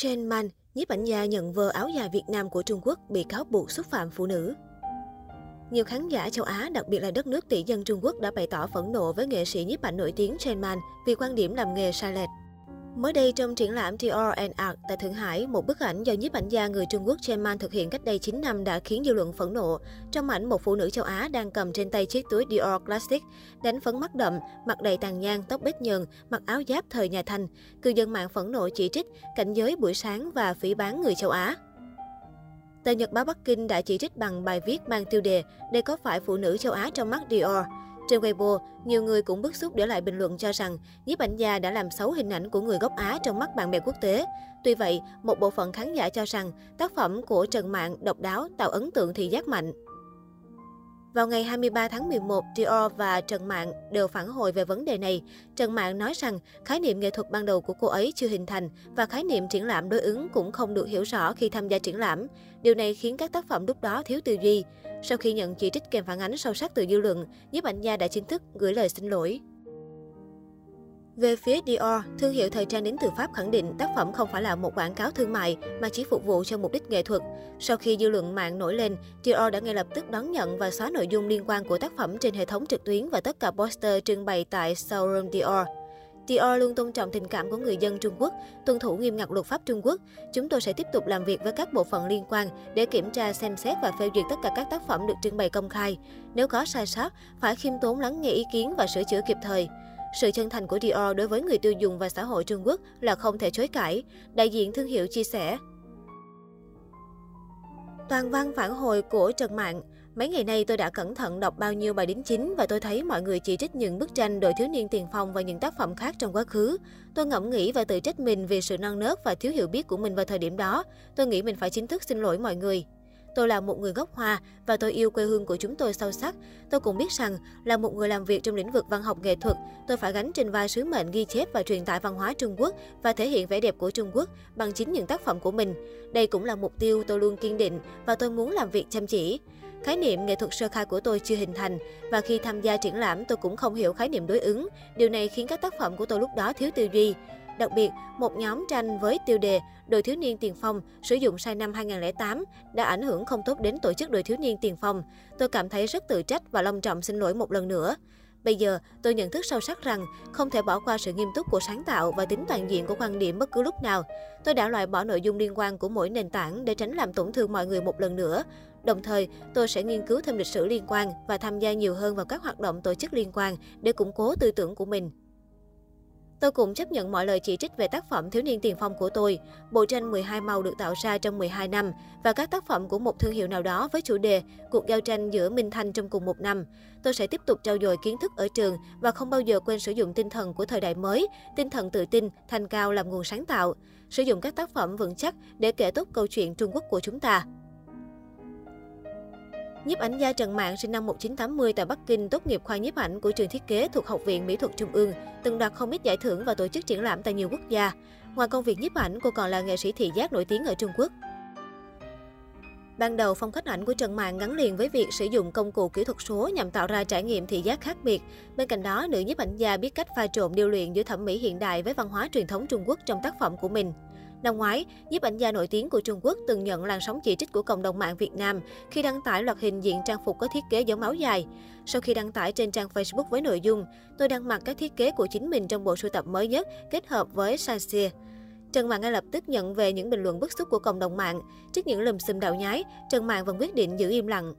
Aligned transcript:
Chen 0.00 0.26
Man, 0.26 0.48
nhiếp 0.74 0.88
ảnh 0.88 1.04
gia 1.04 1.24
nhận 1.24 1.52
vờ 1.52 1.68
áo 1.68 1.88
dài 1.88 2.08
Việt 2.12 2.22
Nam 2.28 2.50
của 2.50 2.62
Trung 2.62 2.80
Quốc 2.82 2.98
bị 3.08 3.24
cáo 3.28 3.44
buộc 3.44 3.70
xúc 3.70 3.86
phạm 3.90 4.10
phụ 4.10 4.26
nữ. 4.26 4.54
Nhiều 5.70 5.84
khán 5.84 6.08
giả 6.08 6.30
châu 6.30 6.44
Á, 6.44 6.68
đặc 6.72 6.88
biệt 6.88 6.98
là 6.98 7.10
đất 7.10 7.26
nước 7.26 7.48
tỷ 7.48 7.62
dân 7.62 7.84
Trung 7.84 8.00
Quốc 8.02 8.16
đã 8.20 8.30
bày 8.30 8.46
tỏ 8.46 8.66
phẫn 8.66 8.92
nộ 8.92 9.12
với 9.12 9.26
nghệ 9.26 9.44
sĩ 9.44 9.64
nhiếp 9.64 9.82
ảnh 9.82 9.96
nổi 9.96 10.12
tiếng 10.16 10.36
Chen 10.38 10.60
Man 10.60 10.78
vì 11.06 11.14
quan 11.14 11.34
điểm 11.34 11.54
làm 11.54 11.74
nghề 11.74 11.92
sai 11.92 12.12
lệch. 12.12 12.28
Mới 12.96 13.12
đây 13.12 13.32
trong 13.32 13.54
triển 13.54 13.74
lãm 13.74 13.98
Dior 13.98 14.34
and 14.36 14.52
Art 14.56 14.78
tại 14.88 14.96
Thượng 14.96 15.12
Hải, 15.12 15.46
một 15.46 15.66
bức 15.66 15.78
ảnh 15.78 16.02
do 16.02 16.12
nhiếp 16.12 16.32
ảnh 16.32 16.48
gia 16.48 16.66
người 16.66 16.84
Trung 16.90 17.08
Quốc 17.08 17.18
Chen 17.20 17.40
Man 17.40 17.58
thực 17.58 17.72
hiện 17.72 17.90
cách 17.90 18.04
đây 18.04 18.18
9 18.18 18.40
năm 18.40 18.64
đã 18.64 18.78
khiến 18.78 19.04
dư 19.04 19.12
luận 19.12 19.32
phẫn 19.32 19.52
nộ. 19.52 19.78
Trong 20.12 20.30
ảnh, 20.30 20.48
một 20.48 20.62
phụ 20.62 20.76
nữ 20.76 20.90
châu 20.90 21.04
Á 21.04 21.28
đang 21.32 21.50
cầm 21.50 21.72
trên 21.72 21.90
tay 21.90 22.06
chiếc 22.06 22.26
túi 22.30 22.44
Dior 22.50 22.82
Classic, 22.86 23.22
đánh 23.62 23.80
phấn 23.80 24.00
mắt 24.00 24.14
đậm, 24.14 24.38
mặt 24.66 24.80
đầy 24.82 24.96
tàn 24.96 25.20
nhang, 25.20 25.42
tóc 25.48 25.62
bết 25.62 25.82
nhờn, 25.82 26.04
mặc 26.30 26.42
áo 26.46 26.62
giáp 26.68 26.84
thời 26.90 27.08
nhà 27.08 27.22
Thanh. 27.22 27.46
Cư 27.82 27.90
dân 27.90 28.12
mạng 28.12 28.28
phẫn 28.28 28.52
nộ 28.52 28.68
chỉ 28.68 28.88
trích, 28.88 29.06
cảnh 29.36 29.54
giới 29.54 29.76
buổi 29.76 29.94
sáng 29.94 30.30
và 30.34 30.54
phỉ 30.54 30.74
bán 30.74 31.00
người 31.00 31.14
châu 31.14 31.30
Á. 31.30 31.56
Tờ 32.84 32.92
Nhật 32.92 33.12
báo 33.12 33.24
Bắc 33.24 33.44
Kinh 33.44 33.66
đã 33.66 33.80
chỉ 33.80 33.98
trích 33.98 34.16
bằng 34.16 34.44
bài 34.44 34.60
viết 34.66 34.78
mang 34.88 35.04
tiêu 35.04 35.20
đề 35.20 35.42
Đây 35.72 35.82
có 35.82 35.96
phải 35.96 36.20
phụ 36.20 36.36
nữ 36.36 36.56
châu 36.56 36.72
Á 36.72 36.90
trong 36.94 37.10
mắt 37.10 37.22
Dior? 37.30 37.64
Trên 38.08 38.20
Weibo, 38.20 38.58
nhiều 38.84 39.02
người 39.02 39.22
cũng 39.22 39.42
bức 39.42 39.56
xúc 39.56 39.76
để 39.76 39.86
lại 39.86 40.00
bình 40.00 40.18
luận 40.18 40.38
cho 40.38 40.52
rằng 40.52 40.78
nhiếp 41.06 41.18
ảnh 41.18 41.36
gia 41.36 41.58
đã 41.58 41.70
làm 41.70 41.90
xấu 41.90 42.12
hình 42.12 42.30
ảnh 42.30 42.50
của 42.50 42.60
người 42.60 42.78
gốc 42.78 42.92
Á 42.96 43.18
trong 43.22 43.38
mắt 43.38 43.54
bạn 43.56 43.70
bè 43.70 43.80
quốc 43.80 43.94
tế. 44.00 44.24
Tuy 44.64 44.74
vậy, 44.74 45.00
một 45.22 45.40
bộ 45.40 45.50
phận 45.50 45.72
khán 45.72 45.94
giả 45.94 46.08
cho 46.08 46.24
rằng 46.26 46.52
tác 46.78 46.92
phẩm 46.96 47.22
của 47.22 47.46
Trần 47.46 47.72
Mạn 47.72 47.96
độc 48.04 48.20
đáo 48.20 48.48
tạo 48.58 48.68
ấn 48.68 48.90
tượng 48.90 49.14
thị 49.14 49.26
giác 49.26 49.48
mạnh. 49.48 49.72
Vào 51.18 51.26
ngày 51.26 51.44
23 51.44 51.88
tháng 51.88 52.08
11, 52.08 52.44
Dior 52.56 52.92
và 52.96 53.20
Trần 53.20 53.48
Mạn 53.48 53.72
đều 53.92 54.08
phản 54.08 54.28
hồi 54.28 54.52
về 54.52 54.64
vấn 54.64 54.84
đề 54.84 54.98
này. 54.98 55.22
Trần 55.56 55.74
Mạn 55.74 55.98
nói 55.98 56.12
rằng 56.16 56.38
khái 56.64 56.80
niệm 56.80 57.00
nghệ 57.00 57.10
thuật 57.10 57.30
ban 57.30 57.46
đầu 57.46 57.60
của 57.60 57.72
cô 57.72 57.88
ấy 57.88 58.12
chưa 58.16 58.28
hình 58.28 58.46
thành 58.46 58.68
và 58.96 59.06
khái 59.06 59.24
niệm 59.24 59.44
triển 59.50 59.64
lãm 59.64 59.88
đối 59.88 60.00
ứng 60.00 60.28
cũng 60.28 60.52
không 60.52 60.74
được 60.74 60.88
hiểu 60.88 61.02
rõ 61.02 61.32
khi 61.32 61.48
tham 61.48 61.68
gia 61.68 61.78
triển 61.78 61.96
lãm. 61.96 62.26
Điều 62.62 62.74
này 62.74 62.94
khiến 62.94 63.16
các 63.16 63.32
tác 63.32 63.48
phẩm 63.48 63.66
lúc 63.66 63.80
đó 63.80 64.02
thiếu 64.06 64.20
tư 64.24 64.36
duy. 64.42 64.64
Sau 65.02 65.18
khi 65.18 65.32
nhận 65.32 65.54
chỉ 65.54 65.70
trích 65.70 65.90
kèm 65.90 66.04
phản 66.04 66.18
ánh 66.18 66.36
sâu 66.36 66.54
sắc 66.54 66.74
từ 66.74 66.86
dư 66.90 66.98
luận, 66.98 67.26
nhiếp 67.52 67.64
ảnh 67.64 67.80
gia 67.80 67.96
đã 67.96 68.08
chính 68.08 68.24
thức 68.24 68.42
gửi 68.54 68.74
lời 68.74 68.88
xin 68.88 69.10
lỗi. 69.10 69.40
Về 71.18 71.36
phía 71.36 71.60
Dior, 71.66 72.04
thương 72.18 72.32
hiệu 72.32 72.50
thời 72.50 72.64
trang 72.64 72.84
đến 72.84 72.96
từ 73.00 73.10
Pháp 73.16 73.32
khẳng 73.34 73.50
định 73.50 73.74
tác 73.78 73.90
phẩm 73.96 74.12
không 74.12 74.28
phải 74.32 74.42
là 74.42 74.56
một 74.56 74.74
quảng 74.74 74.94
cáo 74.94 75.10
thương 75.10 75.32
mại 75.32 75.56
mà 75.80 75.88
chỉ 75.88 76.04
phục 76.04 76.24
vụ 76.26 76.44
cho 76.44 76.58
mục 76.58 76.72
đích 76.72 76.90
nghệ 76.90 77.02
thuật. 77.02 77.22
Sau 77.58 77.76
khi 77.76 77.96
dư 78.00 78.08
luận 78.08 78.34
mạng 78.34 78.58
nổi 78.58 78.74
lên, 78.74 78.96
Dior 79.24 79.52
đã 79.52 79.60
ngay 79.60 79.74
lập 79.74 79.86
tức 79.94 80.10
đón 80.10 80.32
nhận 80.32 80.58
và 80.58 80.70
xóa 80.70 80.90
nội 80.90 81.06
dung 81.10 81.28
liên 81.28 81.44
quan 81.46 81.64
của 81.64 81.78
tác 81.78 81.92
phẩm 81.96 82.18
trên 82.18 82.34
hệ 82.34 82.44
thống 82.44 82.66
trực 82.66 82.84
tuyến 82.84 83.08
và 83.08 83.20
tất 83.20 83.40
cả 83.40 83.50
poster 83.50 84.02
trưng 84.04 84.24
bày 84.24 84.44
tại 84.50 84.74
showroom 84.74 85.30
Dior. 85.32 85.66
Dior 86.28 86.58
luôn 86.58 86.74
tôn 86.74 86.92
trọng 86.92 87.10
tình 87.10 87.28
cảm 87.28 87.50
của 87.50 87.56
người 87.56 87.76
dân 87.76 87.98
Trung 87.98 88.14
Quốc, 88.18 88.32
tuân 88.66 88.78
thủ 88.78 88.96
nghiêm 88.96 89.16
ngặt 89.16 89.30
luật 89.30 89.46
pháp 89.46 89.60
Trung 89.66 89.80
Quốc. 89.86 90.00
Chúng 90.34 90.48
tôi 90.48 90.60
sẽ 90.60 90.72
tiếp 90.72 90.86
tục 90.92 91.06
làm 91.06 91.24
việc 91.24 91.42
với 91.42 91.52
các 91.52 91.72
bộ 91.72 91.84
phận 91.84 92.06
liên 92.06 92.24
quan 92.28 92.48
để 92.74 92.86
kiểm 92.86 93.10
tra, 93.10 93.32
xem 93.32 93.56
xét 93.56 93.76
và 93.82 93.92
phê 93.98 94.10
duyệt 94.14 94.24
tất 94.30 94.36
cả 94.42 94.50
các 94.56 94.66
tác 94.70 94.86
phẩm 94.86 95.06
được 95.06 95.14
trưng 95.22 95.36
bày 95.36 95.50
công 95.50 95.68
khai. 95.68 95.98
Nếu 96.34 96.48
có 96.48 96.64
sai 96.64 96.86
sót, 96.86 97.12
phải 97.40 97.56
khiêm 97.56 97.72
tốn 97.80 98.00
lắng 98.00 98.20
nghe 98.20 98.30
ý 98.30 98.44
kiến 98.52 98.74
và 98.76 98.86
sửa 98.86 99.02
chữa 99.10 99.20
kịp 99.26 99.36
thời. 99.42 99.68
Sự 100.12 100.30
chân 100.30 100.50
thành 100.50 100.66
của 100.66 100.78
Dior 100.82 101.16
đối 101.16 101.28
với 101.28 101.42
người 101.42 101.58
tiêu 101.58 101.72
dùng 101.72 101.98
và 101.98 102.08
xã 102.08 102.24
hội 102.24 102.44
Trung 102.44 102.66
Quốc 102.66 102.80
là 103.00 103.14
không 103.14 103.38
thể 103.38 103.50
chối 103.50 103.68
cãi, 103.68 104.02
đại 104.34 104.48
diện 104.48 104.72
thương 104.72 104.86
hiệu 104.86 105.06
chia 105.06 105.24
sẻ. 105.24 105.58
Toàn 108.08 108.30
văn 108.30 108.52
phản 108.56 108.74
hồi 108.74 109.02
của 109.02 109.32
Trần 109.32 109.56
Mạng 109.56 109.82
Mấy 110.18 110.28
ngày 110.28 110.44
nay 110.44 110.64
tôi 110.64 110.76
đã 110.76 110.90
cẩn 110.90 111.14
thận 111.14 111.40
đọc 111.40 111.58
bao 111.58 111.72
nhiêu 111.72 111.94
bài 111.94 112.06
đính 112.06 112.22
chính 112.22 112.54
và 112.56 112.66
tôi 112.66 112.80
thấy 112.80 113.02
mọi 113.02 113.22
người 113.22 113.40
chỉ 113.40 113.56
trích 113.56 113.74
những 113.74 113.98
bức 113.98 114.14
tranh 114.14 114.40
đội 114.40 114.52
thiếu 114.58 114.68
niên 114.68 114.88
tiền 114.88 115.06
phong 115.12 115.32
và 115.32 115.40
những 115.40 115.58
tác 115.58 115.74
phẩm 115.78 115.94
khác 115.94 116.14
trong 116.18 116.32
quá 116.32 116.44
khứ. 116.44 116.76
Tôi 117.14 117.26
ngẫm 117.26 117.50
nghĩ 117.50 117.72
và 117.72 117.84
tự 117.84 118.00
trách 118.00 118.20
mình 118.20 118.46
vì 118.46 118.60
sự 118.60 118.78
non 118.78 118.98
nớt 118.98 119.24
và 119.24 119.34
thiếu 119.34 119.52
hiểu 119.52 119.68
biết 119.68 119.86
của 119.86 119.96
mình 119.96 120.14
vào 120.14 120.24
thời 120.24 120.38
điểm 120.38 120.56
đó. 120.56 120.84
Tôi 121.16 121.26
nghĩ 121.26 121.42
mình 121.42 121.56
phải 121.56 121.70
chính 121.70 121.86
thức 121.86 122.02
xin 122.02 122.20
lỗi 122.20 122.38
mọi 122.38 122.56
người. 122.56 122.84
Tôi 123.34 123.48
là 123.48 123.60
một 123.60 123.78
người 123.78 123.92
gốc 123.92 124.14
Hoa 124.14 124.40
và 124.66 124.76
tôi 124.76 124.92
yêu 124.92 125.10
quê 125.10 125.24
hương 125.24 125.46
của 125.46 125.56
chúng 125.56 125.76
tôi 125.76 125.94
sâu 125.94 126.12
sắc. 126.12 126.34
Tôi 126.70 126.80
cũng 126.80 126.98
biết 126.98 127.12
rằng 127.12 127.38
là 127.64 127.76
một 127.76 127.94
người 127.94 128.08
làm 128.08 128.24
việc 128.24 128.42
trong 128.42 128.54
lĩnh 128.54 128.72
vực 128.72 128.84
văn 128.88 129.02
học 129.02 129.18
nghệ 129.22 129.34
thuật, 129.36 129.56
tôi 129.88 129.96
phải 129.96 130.12
gánh 130.12 130.32
trên 130.32 130.50
vai 130.50 130.68
sứ 130.68 130.84
mệnh 130.84 131.10
ghi 131.10 131.24
chép 131.24 131.48
và 131.52 131.62
truyền 131.62 131.84
tải 131.84 132.00
văn 132.00 132.14
hóa 132.14 132.34
Trung 132.34 132.54
Quốc 132.58 132.74
và 133.02 133.12
thể 133.12 133.28
hiện 133.28 133.46
vẻ 133.46 133.60
đẹp 133.60 133.74
của 133.78 133.90
Trung 133.90 134.10
Quốc 134.14 134.28
bằng 134.56 134.72
chính 134.72 134.92
những 134.92 135.06
tác 135.06 135.24
phẩm 135.24 135.40
của 135.40 135.50
mình. 135.50 135.74
Đây 136.12 136.26
cũng 136.26 136.44
là 136.44 136.56
mục 136.56 136.72
tiêu 136.78 137.04
tôi 137.06 137.18
luôn 137.18 137.36
kiên 137.36 137.56
định 137.56 137.80
và 138.06 138.14
tôi 138.14 138.30
muốn 138.30 138.50
làm 138.50 138.70
việc 138.70 138.86
chăm 138.90 139.06
chỉ. 139.06 139.40
Khái 139.84 139.96
niệm 139.96 140.26
nghệ 140.26 140.34
thuật 140.34 140.54
sơ 140.54 140.68
khai 140.68 140.84
của 140.84 141.00
tôi 141.00 141.20
chưa 141.20 141.36
hình 141.36 141.54
thành 141.54 141.78
và 142.12 142.20
khi 142.20 142.38
tham 142.38 142.60
gia 142.60 142.76
triển 142.76 142.94
lãm 142.94 143.24
tôi 143.24 143.36
cũng 143.36 143.56
không 143.56 143.74
hiểu 143.74 143.92
khái 143.92 144.08
niệm 144.08 144.26
đối 144.26 144.38
ứng. 144.38 144.68
Điều 144.96 145.08
này 145.08 145.28
khiến 145.28 145.46
các 145.46 145.60
tác 145.60 145.74
phẩm 145.78 145.96
của 145.96 146.06
tôi 146.06 146.20
lúc 146.20 146.30
đó 146.36 146.52
thiếu 146.52 146.70
tư 146.74 146.88
duy. 146.92 147.14
Đặc 147.58 147.70
biệt, 147.74 147.90
một 148.18 148.36
nhóm 148.36 148.66
tranh 148.68 148.98
với 148.98 149.18
tiêu 149.26 149.38
đề 149.38 149.60
Đội 149.88 150.02
thiếu 150.02 150.16
niên 150.16 150.38
tiền 150.38 150.54
phong 150.54 150.80
sử 151.02 151.14
dụng 151.14 151.38
sai 151.38 151.54
năm 151.54 151.72
2008 151.72 152.44
đã 152.74 152.84
ảnh 152.84 153.02
hưởng 153.02 153.24
không 153.24 153.42
tốt 153.44 153.60
đến 153.60 153.78
tổ 153.82 153.92
chức 153.92 154.10
đội 154.10 154.22
thiếu 154.22 154.36
niên 154.40 154.56
tiền 154.60 154.76
phong. 154.76 155.02
Tôi 155.38 155.48
cảm 155.48 155.68
thấy 155.68 155.86
rất 155.86 156.08
tự 156.08 156.22
trách 156.22 156.42
và 156.52 156.62
long 156.62 156.80
trọng 156.80 157.02
xin 157.02 157.18
lỗi 157.18 157.34
một 157.34 157.52
lần 157.52 157.68
nữa. 157.68 157.96
Bây 158.44 158.56
giờ, 158.56 158.78
tôi 159.02 159.14
nhận 159.14 159.30
thức 159.30 159.44
sâu 159.44 159.60
sắc 159.60 159.82
rằng 159.82 160.06
không 160.32 160.50
thể 160.50 160.62
bỏ 160.62 160.80
qua 160.80 160.98
sự 160.98 161.12
nghiêm 161.12 161.28
túc 161.34 161.46
của 161.50 161.60
sáng 161.60 161.82
tạo 161.84 162.12
và 162.16 162.24
tính 162.24 162.44
toàn 162.48 162.70
diện 162.70 162.86
của 162.86 162.94
quan 162.98 163.18
điểm 163.18 163.38
bất 163.38 163.50
cứ 163.52 163.62
lúc 163.62 163.74
nào. 163.82 164.02
Tôi 164.44 164.54
đã 164.54 164.68
loại 164.68 164.86
bỏ 164.86 165.04
nội 165.04 165.20
dung 165.20 165.36
liên 165.36 165.58
quan 165.58 165.78
của 165.78 165.88
mỗi 165.88 166.10
nền 166.10 166.30
tảng 166.30 166.64
để 166.64 166.74
tránh 166.74 166.92
làm 166.92 167.12
tổn 167.12 167.32
thương 167.32 167.52
mọi 167.52 167.66
người 167.66 167.80
một 167.80 168.00
lần 168.00 168.16
nữa. 168.16 168.42
Đồng 168.84 169.02
thời, 169.02 169.28
tôi 169.54 169.68
sẽ 169.68 169.82
nghiên 169.82 170.06
cứu 170.06 170.20
thêm 170.20 170.38
lịch 170.38 170.46
sử 170.46 170.66
liên 170.66 170.84
quan 170.88 171.10
và 171.28 171.38
tham 171.38 171.58
gia 171.58 171.72
nhiều 171.72 171.94
hơn 171.94 172.16
vào 172.16 172.26
các 172.26 172.42
hoạt 172.42 172.60
động 172.60 172.80
tổ 172.82 172.94
chức 172.94 173.12
liên 173.14 173.32
quan 173.32 173.56
để 173.80 173.92
củng 173.92 174.12
cố 174.12 174.34
tư 174.34 174.50
tưởng 174.50 174.74
của 174.74 174.84
mình. 174.84 175.10
Tôi 176.40 176.50
cũng 176.50 176.74
chấp 176.74 176.92
nhận 176.92 177.12
mọi 177.12 177.26
lời 177.26 177.40
chỉ 177.40 177.56
trích 177.56 177.76
về 177.76 177.88
tác 177.88 178.08
phẩm 178.08 178.30
Thiếu 178.30 178.42
niên 178.42 178.60
tiền 178.60 178.76
phong 178.80 178.94
của 178.98 179.10
tôi. 179.10 179.38
Bộ 179.70 179.86
tranh 179.86 180.10
12 180.10 180.40
màu 180.40 180.62
được 180.62 180.74
tạo 180.78 180.94
ra 181.02 181.18
trong 181.18 181.38
12 181.38 181.68
năm 181.68 181.92
và 182.24 182.32
các 182.32 182.50
tác 182.50 182.66
phẩm 182.66 182.88
của 182.88 182.98
một 182.98 183.18
thương 183.18 183.32
hiệu 183.32 183.48
nào 183.48 183.62
đó 183.62 183.88
với 183.92 184.02
chủ 184.02 184.18
đề 184.18 184.42
Cuộc 184.70 184.86
giao 184.86 185.00
tranh 185.00 185.30
giữa 185.30 185.50
Minh 185.50 185.70
Thanh 185.70 185.92
trong 185.92 186.08
cùng 186.08 186.24
một 186.24 186.40
năm. 186.40 186.64
Tôi 187.02 187.14
sẽ 187.14 187.26
tiếp 187.26 187.40
tục 187.46 187.60
trau 187.62 187.76
dồi 187.80 187.96
kiến 188.04 188.16
thức 188.22 188.32
ở 188.36 188.48
trường 188.54 188.76
và 189.00 189.10
không 189.10 189.30
bao 189.30 189.40
giờ 189.40 189.60
quên 189.60 189.78
sử 189.78 189.92
dụng 189.92 190.14
tinh 190.14 190.30
thần 190.30 190.54
của 190.54 190.64
thời 190.64 190.80
đại 190.80 190.94
mới, 190.94 191.26
tinh 191.56 191.70
thần 191.70 191.90
tự 191.90 192.06
tin, 192.06 192.28
thành 192.48 192.68
cao 192.68 192.92
làm 192.92 193.08
nguồn 193.08 193.24
sáng 193.24 193.44
tạo. 193.44 193.74
Sử 194.10 194.22
dụng 194.22 194.40
các 194.40 194.56
tác 194.56 194.70
phẩm 194.70 194.96
vững 194.96 195.14
chắc 195.14 195.34
để 195.58 195.72
kể 195.72 195.90
tốt 195.90 196.08
câu 196.12 196.26
chuyện 196.26 196.54
Trung 196.54 196.70
Quốc 196.74 196.84
của 196.90 197.00
chúng 197.00 197.20
ta. 197.20 197.44
Nhiếp 199.88 199.98
ảnh 199.98 200.18
gia 200.18 200.32
Trần 200.32 200.56
Mạn 200.56 200.76
sinh 200.76 200.92
năm 200.92 201.06
1980 201.06 201.72
tại 201.72 201.86
Bắc 201.86 201.98
Kinh, 202.06 202.28
tốt 202.28 202.46
nghiệp 202.46 202.60
khoa 202.64 202.76
nhiếp 202.76 202.94
ảnh 202.94 203.20
của 203.20 203.32
trường 203.32 203.48
thiết 203.48 203.66
kế 203.66 203.88
thuộc 203.88 204.06
Học 204.06 204.20
viện 204.24 204.46
Mỹ 204.46 204.56
thuật 204.56 204.76
Trung 204.76 204.92
ương, 204.92 205.12
từng 205.42 205.58
đoạt 205.58 205.72
không 205.74 205.90
ít 205.90 206.02
giải 206.02 206.16
thưởng 206.16 206.44
và 206.44 206.54
tổ 206.54 206.68
chức 206.68 206.86
triển 206.86 207.02
lãm 207.02 207.22
tại 207.22 207.34
nhiều 207.34 207.48
quốc 207.48 207.60
gia. 207.68 207.92
Ngoài 208.34 208.48
công 208.48 208.64
việc 208.64 208.78
nhiếp 208.78 208.94
ảnh, 208.94 209.18
cô 209.20 209.30
còn 209.30 209.50
là 209.50 209.60
nghệ 209.60 209.76
sĩ 209.76 209.92
thị 209.92 210.10
giác 210.14 210.32
nổi 210.32 210.44
tiếng 210.44 210.64
ở 210.64 210.74
Trung 210.74 210.90
Quốc. 210.96 211.12
Ban 212.98 213.16
đầu, 213.16 213.34
phong 213.34 213.52
cách 213.52 213.64
ảnh 213.64 213.84
của 213.84 213.94
Trần 213.94 214.16
Mạn 214.16 214.38
gắn 214.38 214.52
liền 214.52 214.76
với 214.76 214.88
việc 214.88 215.06
sử 215.18 215.24
dụng 215.24 215.52
công 215.52 215.72
cụ 215.72 215.88
kỹ 215.88 216.04
thuật 216.04 216.16
số 216.20 216.50
nhằm 216.54 216.70
tạo 216.70 216.86
ra 216.86 217.04
trải 217.04 217.22
nghiệm 217.22 217.46
thị 217.46 217.60
giác 217.60 217.80
khác 217.80 217.96
biệt. 218.02 218.22
Bên 218.56 218.68
cạnh 218.68 218.82
đó, 218.82 219.06
nữ 219.10 219.20
nhiếp 219.20 219.38
ảnh 219.38 219.56
gia 219.56 219.76
biết 219.76 219.94
cách 219.94 220.08
pha 220.16 220.26
trộn 220.26 220.52
điêu 220.54 220.68
luyện 220.68 220.92
giữa 220.92 221.02
thẩm 221.02 221.24
mỹ 221.24 221.38
hiện 221.38 221.58
đại 221.58 221.82
với 221.82 221.94
văn 221.94 222.08
hóa 222.08 222.28
truyền 222.32 222.46
thống 222.46 222.66
Trung 222.66 222.84
Quốc 222.86 222.98
trong 223.06 223.20
tác 223.22 223.34
phẩm 223.40 223.56
của 223.56 223.68
mình. 223.68 223.92
Năm 224.42 224.56
ngoái, 224.56 224.84
nhiếp 225.10 225.22
ảnh 225.22 225.36
gia 225.36 225.52
nổi 225.52 225.66
tiếng 225.66 225.90
của 225.90 226.00
Trung 226.00 226.20
Quốc 226.22 226.38
từng 226.48 226.64
nhận 226.64 226.84
làn 226.84 227.00
sóng 227.00 227.20
chỉ 227.24 227.36
trích 227.36 227.52
của 227.52 227.62
cộng 227.62 227.82
đồng 227.82 227.98
mạng 227.98 228.16
Việt 228.16 228.32
Nam 228.32 228.60
khi 228.90 229.02
đăng 229.02 229.22
tải 229.22 229.42
loạt 229.42 229.58
hình 229.60 229.80
diện 229.80 230.00
trang 230.06 230.18
phục 230.24 230.36
có 230.38 230.48
thiết 230.52 230.60
kế 230.70 230.80
giống 230.80 231.00
máu 231.00 231.14
dài. 231.14 231.46
Sau 231.86 232.00
khi 232.00 232.14
đăng 232.14 232.32
tải 232.32 232.52
trên 232.52 232.70
trang 232.70 232.88
Facebook 232.94 233.28
với 233.30 233.40
nội 233.40 233.60
dung, 233.60 233.84
tôi 234.18 234.28
đang 234.28 234.48
mặc 234.48 234.62
các 234.64 234.78
thiết 234.78 234.96
kế 234.96 235.10
của 235.10 235.26
chính 235.30 235.50
mình 235.50 235.68
trong 235.68 235.84
bộ 235.84 235.96
sưu 235.96 236.10
tập 236.10 236.26
mới 236.26 236.48
nhất 236.48 236.68
kết 236.90 237.06
hợp 237.06 237.34
với 237.34 237.58
Sanxia. 237.58 238.10
Trần 238.72 238.88
Mạn 238.88 239.00
ngay 239.00 239.12
lập 239.12 239.24
tức 239.32 239.48
nhận 239.48 239.74
về 239.74 239.92
những 239.92 240.10
bình 240.10 240.22
luận 240.22 240.40
bức 240.40 240.52
xúc 240.58 240.68
của 240.70 240.78
cộng 240.78 240.98
đồng 240.98 241.16
mạng. 241.16 241.40
Trước 241.72 241.86
những 241.86 242.00
lùm 242.00 242.18
xùm 242.18 242.40
đạo 242.40 242.54
nhái, 242.54 242.84
Trần 243.10 243.26
Mạn 243.26 243.44
vẫn 243.44 243.58
quyết 243.58 243.74
định 243.74 243.98
giữ 243.98 244.10
im 244.10 244.26
lặng. 244.26 244.54